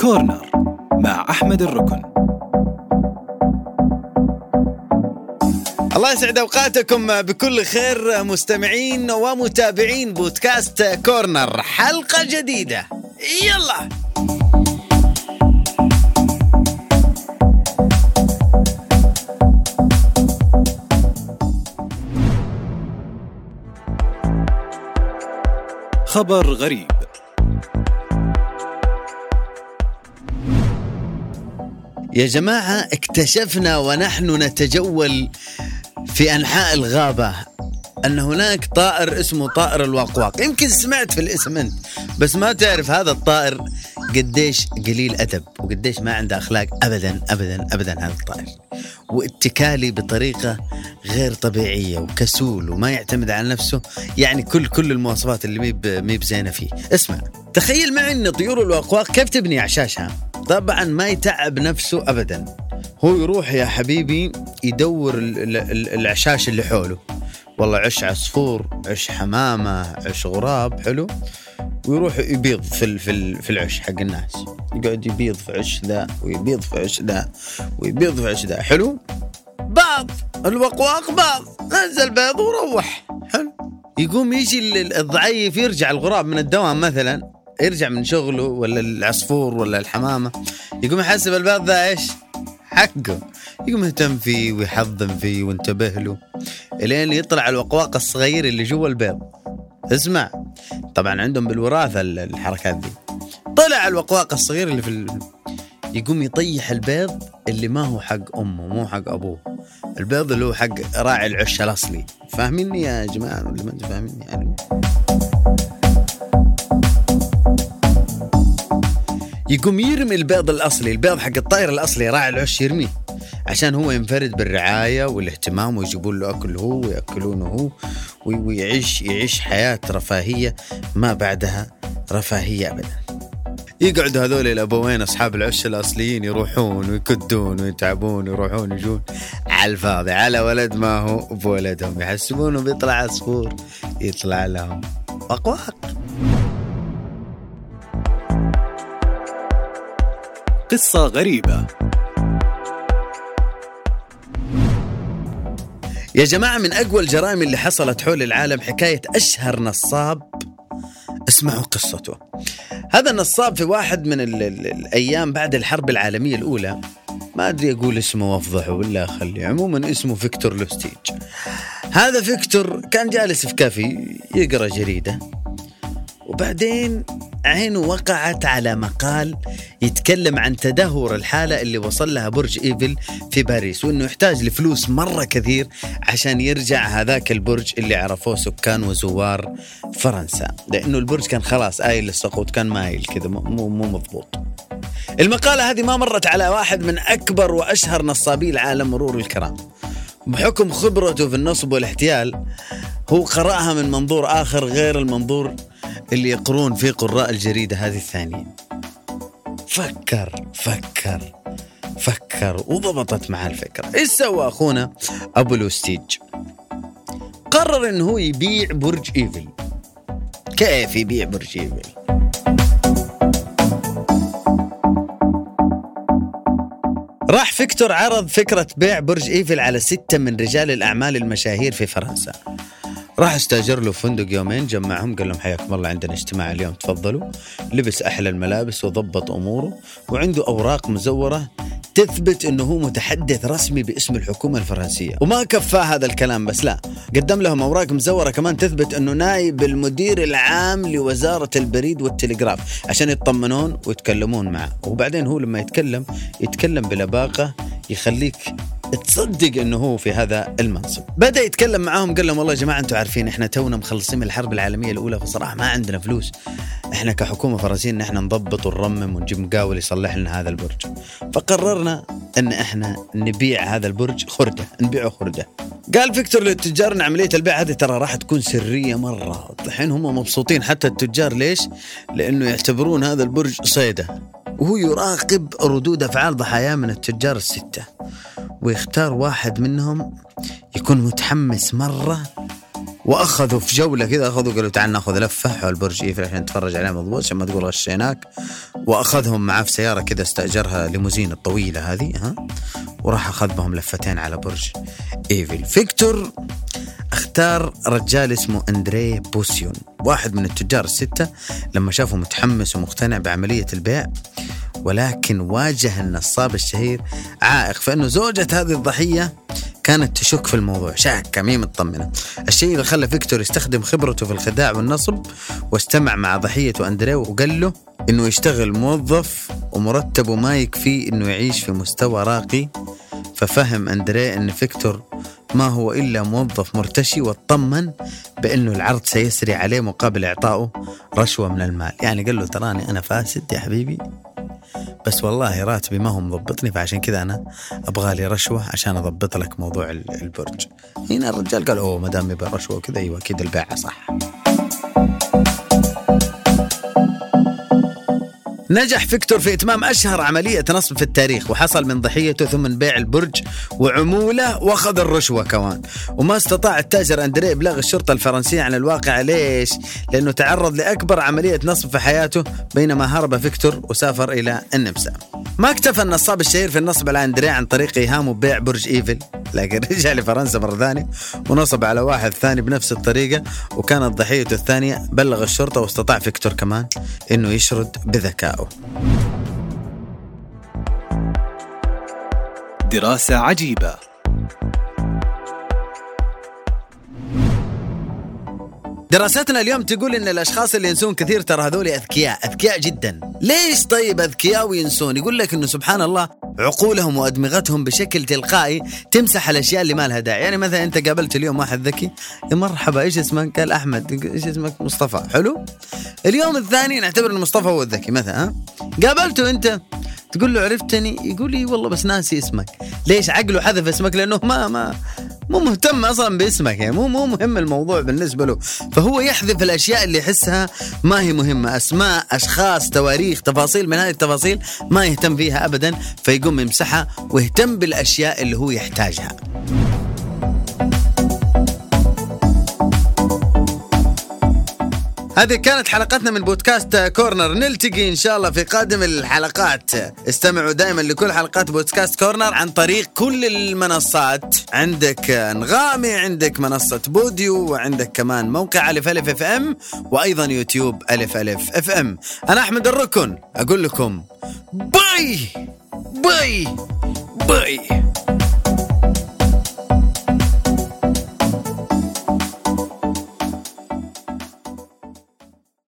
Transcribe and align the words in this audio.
كورنر 0.00 0.50
مع 0.92 1.26
أحمد 1.30 1.62
الركن. 1.62 2.02
الله 5.96 6.12
يسعد 6.12 6.38
أوقاتكم 6.38 7.22
بكل 7.22 7.64
خير 7.64 8.24
مستمعين 8.24 9.10
ومتابعين 9.10 10.12
بودكاست 10.14 10.82
كورنر. 11.04 11.62
حلقة 11.62 12.24
جديدة. 12.24 12.86
يلا. 13.42 13.88
خبر 26.06 26.46
غريب. 26.46 27.03
يا 32.14 32.26
جماعة 32.26 32.88
اكتشفنا 32.92 33.78
ونحن 33.78 34.42
نتجول 34.42 35.30
في 36.06 36.34
أنحاء 36.34 36.74
الغابة 36.74 37.34
أن 38.04 38.18
هناك 38.18 38.64
طائر 38.64 39.20
اسمه 39.20 39.48
طائر 39.48 39.84
الواقواق. 39.84 40.40
يمكن 40.40 40.68
سمعت 40.68 41.12
في 41.12 41.20
الاسم 41.20 41.56
أنت 41.56 41.72
بس 42.18 42.36
ما 42.36 42.52
تعرف 42.52 42.90
هذا 42.90 43.10
الطائر 43.10 43.64
قديش 44.14 44.66
قليل 44.86 45.14
أدب 45.14 45.42
وقديش 45.60 45.98
ما 45.98 46.14
عنده 46.14 46.38
أخلاق. 46.38 46.66
ابدا 46.82 47.20
ابدا 47.30 47.66
ابدا 47.72 47.92
هذا 47.98 48.14
الطائر. 48.20 48.46
واتكالي 49.10 49.90
بطريقة 49.90 50.58
غير 51.06 51.34
طبيعية 51.34 51.98
وكسول 51.98 52.70
وما 52.70 52.90
يعتمد 52.90 53.30
على 53.30 53.48
نفسه. 53.48 53.82
يعني 54.18 54.42
كل 54.42 54.66
كل 54.66 54.92
المواصفات 54.92 55.44
اللي 55.44 55.58
مي 55.58 55.86
بمي 55.86 56.24
بزينه 56.24 56.50
فيه. 56.50 56.68
اسمع 56.92 57.20
تخيل 57.54 57.94
معي 57.94 58.12
إن 58.12 58.30
طيور 58.30 58.62
الواقواق 58.62 59.12
كيف 59.12 59.28
تبني 59.28 59.60
أعشاشها؟ 59.60 60.33
طبعا 60.48 60.84
ما 60.84 61.08
يتعب 61.08 61.58
نفسه 61.58 62.02
ابدا. 62.10 62.44
هو 63.04 63.16
يروح 63.16 63.52
يا 63.52 63.66
حبيبي 63.66 64.32
يدور 64.64 65.14
ال- 65.14 65.38
ال- 65.38 65.56
ال- 65.56 65.88
العشاش 65.94 66.48
اللي 66.48 66.62
حوله. 66.62 66.98
والله 67.58 67.78
عش 67.78 68.04
عصفور 68.04 68.66
عش 68.86 69.10
حمامة 69.10 69.96
عش 70.06 70.26
غراب 70.26 70.80
حلو. 70.80 71.06
ويروح 71.88 72.18
يبيض 72.18 72.62
في 72.62 72.98
في 72.98 73.34
في 73.42 73.50
العش 73.50 73.80
حق 73.80 74.00
الناس. 74.00 74.32
يقعد 74.74 75.06
يبيض 75.06 75.34
في 75.36 75.52
عش 75.58 75.80
ذا 75.84 76.06
ويبيض 76.22 76.60
في 76.60 76.80
عش 76.80 77.02
ذا 77.02 77.28
ويبيض 77.78 78.20
في 78.20 78.28
عش 78.28 78.46
ذا. 78.46 78.62
حلو؟ 78.62 78.98
باض. 79.60 80.10
الوقواق 80.46 81.10
باض. 81.10 81.72
نزل 81.72 82.10
بيض 82.10 82.40
وروح. 82.40 83.04
حلو. 83.32 83.52
يقوم 83.98 84.32
يجي 84.32 84.58
ال- 84.58 84.96
الضعيف 84.96 85.56
يرجع 85.56 85.90
الغراب 85.90 86.26
من 86.26 86.38
الدوام 86.38 86.80
مثلا. 86.80 87.33
يرجع 87.60 87.88
من 87.88 88.04
شغله 88.04 88.42
ولا 88.42 88.80
العصفور 88.80 89.54
ولا 89.54 89.78
الحمامة 89.78 90.32
يقوم 90.82 91.00
يحسب 91.00 91.34
البيض 91.34 91.64
ذا 91.66 91.88
إيش؟ 91.88 92.00
حقه. 92.60 93.18
يقوم 93.68 93.84
يهتم 93.84 94.16
فيه 94.18 94.52
ويحضن 94.52 95.08
فيه 95.16 95.42
وينتبه 95.42 95.88
له 95.88 96.16
إلين 96.72 97.12
يطلع 97.12 97.48
الوقواق 97.48 97.96
الصغير 97.96 98.44
اللي 98.44 98.62
جوا 98.62 98.88
البيض. 98.88 99.18
اسمع 99.92 100.30
طبعا 100.94 101.22
عندهم 101.22 101.46
بالوراثة 101.48 102.00
ال- 102.00 102.18
الحركات 102.18 102.74
دي. 102.76 102.88
طلع 103.56 103.88
الوقواق 103.88 104.32
الصغير 104.32 104.68
اللي 104.68 104.82
في 104.82 104.88
ال... 104.90 105.06
يقوم 105.94 106.22
يطيح 106.22 106.70
البيض 106.70 107.22
اللي 107.48 107.68
ما 107.68 107.82
هو 107.86 108.00
حق 108.00 108.38
أمه 108.38 108.66
مو 108.66 108.86
حق 108.86 109.08
أبوه. 109.08 109.38
البيض 109.98 110.32
اللي 110.32 110.44
هو 110.44 110.54
حق 110.54 110.96
راعي 110.96 111.26
العش 111.26 111.62
الأصلي. 111.62 112.06
فاهميني 112.30 112.82
يا 112.82 113.06
جماعة 113.06 113.48
ولا 113.48 113.62
ما 113.62 113.70
أنتم 113.72 113.88
فاهميني؟ 113.88 114.24
يعني 114.28 114.53
يقوم 119.50 119.80
يرمي 119.80 120.14
البيض 120.14 120.50
الأصلي 120.50 120.92
البيض 120.92 121.18
حق 121.18 121.36
الطائر 121.36 121.68
الأصلي 121.68 122.10
راعي 122.10 122.28
العش 122.28 122.60
يرميه 122.60 122.88
عشان 123.46 123.74
هو 123.74 123.90
ينفرد 123.90 124.30
بالرعاية 124.30 125.04
والاهتمام 125.04 125.76
ويجيبون 125.76 126.18
له 126.20 126.30
أكل 126.30 126.56
هو 126.56 126.80
ويأكلونه 126.80 127.46
هو 127.46 127.70
وي- 128.26 128.34
ويعيش 128.38 129.02
يعيش 129.02 129.40
حياة 129.40 129.80
رفاهية 129.90 130.56
ما 130.94 131.12
بعدها 131.12 131.66
رفاهية 132.12 132.70
ابدا. 132.70 132.88
يقعدوا 133.80 134.24
هذول 134.24 134.46
الابوين 134.46 135.02
أصحاب 135.02 135.34
العش 135.34 135.66
الأصليين 135.66 136.24
يروحون 136.24 136.90
ويكدون 136.90 137.60
ويتعبون 137.60 138.28
ويروحون 138.28 138.72
يجون 138.72 139.00
على 139.46 139.72
الفاضي 139.72 140.10
على 140.12 140.40
ولد 140.40 140.74
ما 140.74 140.98
هو 140.98 141.18
بولدهم 141.34 142.00
يحسبونه 142.00 142.60
بيطلع 142.60 142.92
عصفور 142.92 143.54
يطلع 144.00 144.46
لهم 144.46 144.80
وقواق 145.30 145.74
قصة 150.72 151.06
غريبة. 151.06 151.66
يا 156.14 156.24
جماعة 156.24 156.58
من 156.58 156.72
أقوى 156.72 157.02
الجرائم 157.02 157.42
اللي 157.42 157.56
حصلت 157.56 158.00
حول 158.00 158.22
العالم 158.22 158.60
حكاية 158.60 159.00
أشهر 159.16 159.60
نصاب. 159.60 160.22
اسمعوا 161.28 161.62
قصته. 161.62 162.16
هذا 162.90 163.10
النصاب 163.10 163.56
في 163.56 163.64
واحد 163.64 164.06
من 164.06 164.20
ال 164.20 164.42
ال 164.42 164.66
الأيام 164.66 165.32
بعد 165.32 165.54
الحرب 165.54 165.90
العالمية 165.90 166.36
الأولى. 166.36 166.80
ما 167.36 167.48
أدري 167.48 167.72
أقول 167.72 167.98
اسمه 167.98 168.34
وأفضحه 168.34 168.72
ولا 168.72 169.04
أخليه. 169.04 169.46
عموما 169.46 169.90
اسمه 169.90 170.14
فيكتور 170.14 170.54
لوستيج. 170.56 171.20
هذا 171.92 172.20
فيكتور 172.22 172.80
كان 172.80 173.10
جالس 173.10 173.46
في 173.46 173.54
كافي 173.54 174.18
يقرأ 174.34 174.68
جريدة. 174.68 175.18
وبعدين 176.26 177.04
عينه 177.44 177.78
وقعت 177.78 178.44
على 178.44 178.74
مقال 178.74 179.36
يتكلم 179.82 180.38
عن 180.38 180.56
تدهور 180.56 181.14
الحالة 181.14 181.62
اللي 181.62 181.78
وصل 181.78 182.14
لها 182.14 182.28
برج 182.28 182.58
إيفل 182.64 182.96
في 183.32 183.42
باريس 183.42 183.84
وإنه 183.84 184.04
يحتاج 184.04 184.42
لفلوس 184.42 184.90
مرة 184.90 185.24
كثير 185.24 185.68
عشان 186.02 186.40
يرجع 186.40 186.86
هذاك 186.86 187.32
البرج 187.32 187.72
اللي 187.78 187.94
عرفوه 187.94 188.36
سكان 188.36 188.82
وزوار 188.82 189.54
فرنسا. 189.98 190.48
لأنه 190.72 190.98
البرج 190.98 191.26
كان 191.26 191.42
خلاص 191.42 191.80
آيل 191.80 192.04
للسقوط 192.04 192.50
كان 192.50 192.66
مايل 192.66 193.04
كذا 193.04 193.28
مو 193.28 193.68
مو 193.68 193.88
مضبوط. 193.88 194.34
المقالة 195.20 195.70
هذه 195.70 195.82
ما 195.82 195.96
مرت 195.96 196.26
على 196.26 196.48
واحد 196.48 196.82
من 196.82 196.98
أكبر 196.98 197.52
وأشهر 197.54 198.02
نصابي 198.02 198.50
العالم 198.50 198.90
مرور 198.90 199.16
الكرام. 199.18 199.56
بحكم 200.26 200.72
خبرته 200.72 201.28
في 201.28 201.36
النصب 201.36 201.72
والاحتيال 201.72 202.44
هو 203.10 203.22
قرأها 203.22 203.74
من 203.74 203.90
منظور 203.90 204.26
آخر 204.26 204.64
غير 204.64 204.98
المنظور 204.98 205.54
اللي 206.12 206.28
يقرون 206.28 206.74
فيه 206.74 206.90
قراء 206.90 207.30
الجريدة 207.30 207.76
هذه 207.76 207.96
الثانية. 207.96 208.44
فكر 209.68 210.46
فكر 210.54 211.20
فكر. 211.98 212.64
وضبطت 212.66 213.30
معاه 213.30 213.46
الفكرة. 213.46 213.90
إيش 213.94 214.08
سوى 214.08 214.48
أخونا 214.48 214.92
أبو 215.36 215.54
لوستيج؟ 215.54 216.00
قرر 217.50 217.88
انه 217.88 218.04
هو 218.04 218.18
يبيع 218.18 218.68
برج 218.72 219.10
إيفل. 219.16 219.48
كيف 220.56 220.96
يبيع 220.96 221.24
برج 221.24 221.58
إيفل؟ 221.58 221.82
راح 227.30 227.52
فيكتور 227.52 227.92
عرض 227.92 228.28
فكرة 228.28 228.66
بيع 228.76 229.00
برج 229.00 229.30
إيفل 229.30 229.60
على 229.60 229.80
ستة 229.80 230.18
من 230.18 230.36
رجال 230.36 230.70
الأعمال 230.70 231.16
المشاهير 231.16 231.72
في 231.72 231.86
فرنسا. 231.86 232.32
راح 233.18 233.34
استاجر 233.34 233.80
له 233.80 233.92
فندق 233.92 234.32
يومين 234.32 234.66
جمعهم 234.66 235.16
قال 235.16 235.28
لهم 235.28 235.38
حياكم 235.38 235.74
الله 235.74 235.88
عندنا 235.88 236.12
اجتماع 236.12 236.50
اليوم 236.50 236.72
تفضلوا. 236.72 237.30
لبس 237.72 238.02
أحلى 238.02 238.28
الملابس 238.28 238.84
وضبط 238.84 239.30
أموره 239.30 239.78
وعنده 240.08 240.46
أوراق 240.48 240.88
مزورة 240.90 241.50
تثبت 241.94 242.44
إنه 242.44 242.64
هو 242.64 242.78
متحدث 242.78 243.44
رسمي 243.44 243.82
باسم 243.82 244.16
الحكومة 244.16 244.58
الفرنسية. 244.58 245.16
وما 245.20 245.44
كفاه 245.44 245.82
هذا 245.82 246.06
الكلام 246.06 246.44
بس 246.44 246.64
لا 246.64 246.80
قدم 247.16 247.42
لهم 247.42 247.62
أوراق 247.62 247.92
مزورة 247.92 248.30
كمان 248.30 248.56
تثبت 248.56 248.94
إنه 248.94 249.12
نائب 249.12 249.62
المدير 249.62 250.22
العام 250.22 250.86
لوزارة 250.86 251.50
البريد 251.56 252.02
والتلغراف 252.02 252.82
عشان 252.88 253.08
يطمنون 253.10 253.80
ويتكلمون 253.86 254.48
معه. 254.48 254.70
وبعدين 254.86 255.26
هو 255.26 255.38
لما 255.38 255.58
يتكلم 255.60 256.04
يتكلم 256.40 256.88
بلباقة 256.88 257.54
يخليك 257.90 258.36
تصدق 258.94 259.60
إنه 259.60 259.76
هو 259.76 259.96
في 259.96 260.12
هذا 260.12 260.54
المنصب. 260.60 261.02
بدأ 261.16 261.40
يتكلم 261.40 261.80
معاهم 261.80 262.14
قال 262.14 262.26
لهم 262.26 262.38
والله 262.38 262.52
يا 262.52 262.58
جماعة 262.58 262.78
أنتم 262.78 262.96
عارفين 262.96 263.28
إحنا 263.28 263.46
تونا 263.46 263.76
مخلصين 263.76 264.18
من 264.18 264.26
الحرب 264.26 264.52
العالمية 264.52 264.92
الأولى 264.92 265.20
فصراحة 265.20 265.54
ما 265.54 265.68
عندنا 265.68 265.98
فلوس. 265.98 266.32
إحنا 266.92 267.12
كحكومة 267.12 267.56
فرنسيه 267.56 267.90
ان 267.90 268.00
إحنا 268.00 268.20
نضبط 268.20 268.66
ونرمم 268.66 269.16
ونجيب 269.16 269.38
مقاول 269.38 269.78
يصلح 269.78 270.16
لنا 270.16 270.40
هذا 270.40 270.48
البرج. 270.48 270.86
فقررنا 271.34 272.04
إن 272.38 272.48
إحنا 272.48 272.96
نبيع 273.14 273.76
هذا 273.76 273.86
البرج 273.86 274.28
خردة 274.28 274.64
نبيعه 274.80 275.10
خردة. 275.10 275.48
قال 275.94 276.14
فيكتور 276.14 276.42
للتجار 276.42 276.92
إن 276.92 277.00
عملية 277.00 277.28
البيع 277.34 277.60
هذه 277.60 277.72
ترى 277.72 277.98
راح 277.98 278.14
تكون 278.16 278.40
سرية 278.40 278.94
مرة. 278.94 279.54
الحين 279.66 279.90
هم 279.90 280.18
مبسوطين 280.18 280.62
حتى 280.62 280.86
التجار 280.86 281.32
ليش؟ 281.32 281.60
لأنه 282.14 282.48
يعتبرون 282.48 283.04
هذا 283.04 283.22
البرج 283.22 283.62
صيدة. 283.62 284.22
وهو 284.58 284.76
يراقب 284.76 285.54
ردود 285.62 286.02
أفعال 286.02 286.36
ضحاياه 286.36 286.74
من 286.74 286.90
التجار 286.90 287.36
الستة. 287.36 287.84
ويختار 288.64 289.12
واحد 289.12 289.60
منهم 289.60 290.14
يكون 290.76 291.00
متحمس 291.00 291.74
مرة 291.74 292.22
وأخذوا 293.04 293.60
في 293.60 293.76
جولة 293.76 294.06
كذا 294.06 294.28
أخذوا 294.28 294.52
قالوا 294.52 294.70
تعال 294.70 294.92
ناخذ 294.92 295.18
لفة 295.18 295.50
حول 295.50 295.74
برج 295.74 296.04
إيفل 296.04 296.24
عشان 296.24 296.36
نتفرج 296.36 296.76
عليه 296.76 296.90
مضبوط 296.90 297.24
عشان 297.24 297.36
ما 297.36 297.44
تقول 297.44 297.64
غشيناك. 297.64 298.28
وأخذهم 298.86 299.46
معاه 299.46 299.62
في 299.62 299.72
سيارة 299.72 300.00
كذا 300.00 300.22
استأجرها 300.22 300.88
ليموزين 300.88 301.32
الطويلة 301.32 301.92
هذه 301.92 302.12
ها؟ 302.16 302.34
وراح 303.02 303.28
اخذ 303.28 303.48
بهم 303.48 303.74
لفتين 303.74 304.18
على 304.18 304.36
برج 304.36 304.72
إيفل. 305.30 305.64
فيكتور 305.64 306.32
اختار 307.12 307.72
رجال 307.86 308.32
اسمه 308.32 308.62
أندري 308.68 309.20
بوسيون 309.20 309.72
واحد 310.04 310.34
من 310.34 310.44
التجار 310.44 310.84
الستة 310.84 311.28
لما 311.74 311.92
شافه 311.92 312.16
متحمس 312.16 312.76
ومقتنع 312.76 313.18
بعملية 313.18 313.66
البيع 313.72 314.06
ولكن 314.84 315.40
واجه 315.40 316.00
النصاب 316.00 316.54
الشهير 316.54 317.00
عائق 317.42 317.76
فإنه 317.76 318.06
زوجة 318.06 318.46
هذه 318.52 318.72
الضحية 318.72 319.34
كانت 319.82 320.16
تشك 320.16 320.46
في 320.46 320.54
الموضوع. 320.54 320.94
شاكة 320.94 321.42
مي 321.42 321.58
مطمنة 321.58 322.10
الشيء 322.48 322.72
اللي 322.72 322.84
خلى 322.84 323.08
فيكتور 323.08 323.40
يستخدم 323.40 323.82
خبرته 323.82 324.26
في 324.26 324.32
الخداع 324.32 324.72
والنصب 324.72 325.18
واستمع 325.72 326.16
مع 326.16 326.36
ضحيته 326.36 326.88
أندريه 326.88 327.14
وقال 327.14 327.60
له 327.60 327.72
إنه 328.08 328.26
يشتغل 328.26 328.72
موظف 328.72 329.48
ومرتبه 329.72 330.34
ما 330.34 330.56
يكفيه 330.56 331.08
إنه 331.08 331.28
يعيش 331.28 331.64
في 331.64 331.72
مستوى 331.72 332.22
راقي. 332.22 332.68
ففهم 333.36 333.88
أندريه 333.88 334.34
أن 334.34 334.50
فيكتور 334.50 335.02
ما 335.54 335.66
هو 335.66 335.92
إلا 335.92 336.22
موظف 336.22 336.76
مرتشي 336.76 337.20
واطمن 337.20 337.90
بأنه 338.42 338.72
العرض 338.72 339.04
سيسري 339.04 339.54
عليه 339.54 339.80
مقابل 339.80 340.24
إعطائه 340.24 340.70
رشوة 341.18 341.48
من 341.48 341.62
المال. 341.62 341.92
يعني 342.02 342.22
قال 342.22 342.36
له 342.36 342.46
تراني 342.46 342.90
أنا 342.90 343.00
فاسد 343.00 343.52
يا 343.52 343.58
حبيبي. 343.58 343.98
بس 345.06 345.24
والله 345.24 345.64
راتبي 345.64 345.98
ما 345.98 346.10
هو 346.10 346.20
مضبطني 346.20 346.70
فعشان 346.70 347.00
كذا 347.00 347.22
أنا 347.22 347.44
أبغى 347.72 348.14
لي 348.14 348.26
رشوة 348.26 348.64
عشان 348.72 348.96
أضبط 348.96 349.36
لك 349.36 349.60
موضوع 349.60 349.90
البرج. 349.90 350.66
هنا 351.10 351.28
الرجال 351.28 351.64
قال 351.64 351.78
أوه 351.78 351.98
ما 351.98 352.08
دام 352.08 352.30
يبغى 352.30 352.50
رشوة 352.52 352.76
وكذا 352.76 352.98
أيوه 352.98 353.18
أكيد 353.18 353.40
البيعه 353.40 353.74
صح. 353.74 354.06
نجح 358.70 359.06
فيكتور 359.06 359.38
في 359.38 359.52
إتمام 359.52 359.84
أشهر 359.84 360.20
عملية 360.20 360.64
نصب 360.70 360.96
في 360.96 361.02
التاريخ 361.02 361.50
وحصل 361.50 361.84
من 361.84 362.00
ضحيته 362.00 362.46
ثمن 362.46 362.78
بيع 362.78 362.96
البرج 362.96 363.42
وعمولة 363.70 364.62
وأخذ 364.62 364.98
الرشوة 364.98 365.44
كمان. 365.44 365.82
وما 366.08 366.36
استطاع 366.36 366.78
التاجر 366.78 367.24
أندريه 367.24 367.52
إبلاغ 367.52 367.78
الشرطة 367.78 368.12
الفرنسية 368.12 368.62
عن 368.62 368.74
الواقع. 368.74 369.20
ليش؟ 369.20 369.70
لأنه 370.12 370.32
تعرض 370.32 370.76
لأكبر 370.76 371.20
عملية 371.20 371.60
نصب 371.64 371.90
في 371.90 371.98
حياته 371.98 372.44
بينما 372.74 373.18
هرب 373.18 373.36
فيكتور 373.36 373.80
وسافر 373.82 374.32
إلى 374.32 374.60
النمسا. 374.74 375.12
ما 375.58 375.70
اكتفى 375.70 376.02
النصاب 376.02 376.40
الشهير 376.40 376.70
في 376.70 376.78
النصب 376.78 377.08
على 377.08 377.24
أندريه 377.24 377.50
عن 377.50 377.66
طريق 377.66 377.98
إيهامه 377.98 378.34
ببيع 378.34 378.58
برج 378.58 378.88
إيفل. 378.88 379.18
لكن 379.58 379.80
رجع 379.90 380.12
لفرنسا 380.12 380.58
مرة 380.58 380.76
ثانية 380.76 381.06
ونصب 381.50 381.84
على 381.84 382.00
واحد 382.00 382.34
ثاني 382.34 382.60
بنفس 382.60 382.92
الطريقة 382.92 383.42
وكانت 383.76 384.18
ضحيته 384.18 384.54
الثانية 384.54 385.02
بلغ 385.12 385.42
الشرطة 385.42 385.80
واستطاع 385.80 386.18
فيكتور 386.18 386.52
كمان 386.52 386.86
إنه 387.30 387.48
يشرد 387.48 387.96
بذكائه. 388.06 388.68
دراسة 392.92 393.36
عجيبة. 393.36 393.94
دراستنا 399.10 399.60
اليوم 399.60 399.82
تقول 399.82 400.14
إن 400.14 400.28
الأشخاص 400.28 400.74
اللي 400.74 400.88
ينسون 400.88 401.14
كثير 401.14 401.40
ترى 401.40 401.62
هذول 401.62 401.88
أذكياء 401.88 402.38
أذكياء 402.46 402.80
جدا. 402.80 403.20
ليش 403.40 403.86
طيب 403.86 404.20
أذكياء 404.20 404.68
وينسون؟ 404.68 405.16
يقول 405.16 405.38
لك 405.38 405.54
إنه 405.54 405.66
سبحان 405.66 406.02
الله 406.02 406.28
عقولهم 406.58 407.16
وأدمغتهم 407.16 407.84
بشكل 407.84 408.24
تلقائي 408.24 408.82
تمسح 409.10 409.48
الأشياء 409.48 409.82
اللي 409.82 409.94
ما 409.94 410.08
لها 410.08 410.20
داعي. 410.20 410.42
يعني 410.42 410.56
مثلا 410.56 410.84
أنت 410.84 411.08
قابلت 411.08 411.36
اليوم 411.36 411.58
واحد 411.58 411.88
ذكي 411.88 412.10
يا 412.50 412.56
مرحبا 412.56 413.00
إيش 413.00 413.18
اسمك؟ 413.18 413.60
قال 413.60 413.72
أحمد. 413.72 414.24
إيش 414.24 414.46
اسمك؟ 414.46 414.80
مصطفى. 414.80 415.22
حلو؟ 415.32 415.64
اليوم 416.26 416.56
الثاني 416.56 417.00
نعتبر 417.00 417.30
إن 417.30 417.40
مصطفى 417.40 417.68
هو 417.68 417.82
الذكي 417.82 418.10
مثلا 418.12 418.44
ها؟ 418.44 418.54
قابلته 419.02 419.50
أنت؟ 419.50 419.80
تقول 420.32 420.54
له 420.54 420.60
عرفتني؟ 420.60 421.16
يقول 421.24 421.50
لي 421.50 421.64
والله 421.64 421.88
بس 421.88 422.06
ناسي 422.06 422.38
اسمك. 422.38 422.66
ليش؟ 423.06 423.30
عقله 423.30 423.60
حذف 423.60 423.88
اسمك 423.88 424.16
لأنه 424.16 424.40
ما 424.42 424.68
ما 424.68 424.94
مو 425.48 425.58
مهتم 425.58 426.04
أصلا 426.04 426.38
باسمك 426.38 426.78
يعني 426.78 426.92
مو 426.92 427.08
مو 427.08 427.26
مهم 427.26 427.58
الموضوع 427.58 428.00
بالنسبة 428.00 428.46
له. 428.46 428.58
فهو 428.92 429.20
يحذف 429.20 429.62
الأشياء 429.62 430.04
اللي 430.04 430.18
يحسها 430.18 430.68
ما 431.02 431.20
هي 431.20 431.32
مهمة 431.32 431.76
أسماء 431.76 432.26
أشخاص 432.30 432.90
تواريخ 432.90 433.42
تفاصيل 433.42 433.88
من 433.88 433.96
هذه 433.96 434.10
التفاصيل 434.10 434.58
ما 434.90 435.04
يهتم 435.04 435.36
فيها 435.36 435.64
ابدا 435.64 435.94
فيقوم 436.22 436.60
يمسحها 436.60 437.08
ويهتم 437.30 437.76
بالأشياء 437.76 438.42
اللي 438.42 438.56
هو 438.56 438.70
يحتاجها. 438.70 439.36
هذه 445.36 445.54
كانت 445.54 445.88
حلقتنا 445.88 446.30
من 446.30 446.40
بودكاست 446.40 446.96
كورنر. 446.96 447.54
نلتقي 447.54 448.08
إن 448.08 448.16
شاء 448.16 448.36
الله 448.36 448.50
في 448.50 448.62
قادم 448.62 449.02
الحلقات. 449.02 449.90
استمعوا 450.28 450.72
دائما 450.72 451.00
لكل 451.00 451.32
حلقات 451.32 451.70
بودكاست 451.70 452.18
كورنر 452.18 452.54
عن 452.54 452.70
طريق 452.70 453.06
كل 453.14 453.44
المنصات. 453.44 454.56
عندك 454.72 455.30
أنغامي 455.30 456.12
عندك 456.12 456.60
منصة 456.60 457.00
بوديو 457.06 457.70
وعندك 457.70 458.10
كمان 458.14 458.50
موقع 458.50 458.90
ألف 458.90 459.08
ألف 459.08 459.28
FM 459.28 459.76
وأيضا 460.10 460.44
يوتيوب 460.44 461.02
ألف 461.10 461.36
ألف 461.36 461.70
FM. 461.70 462.18
أنا 462.48 462.60
أحمد 462.60 462.86
الركن. 462.86 463.38
أقول 463.56 463.82
لكم 463.82 464.22
bye 464.72 465.38
bye 466.24 466.68
bye. 467.48 467.80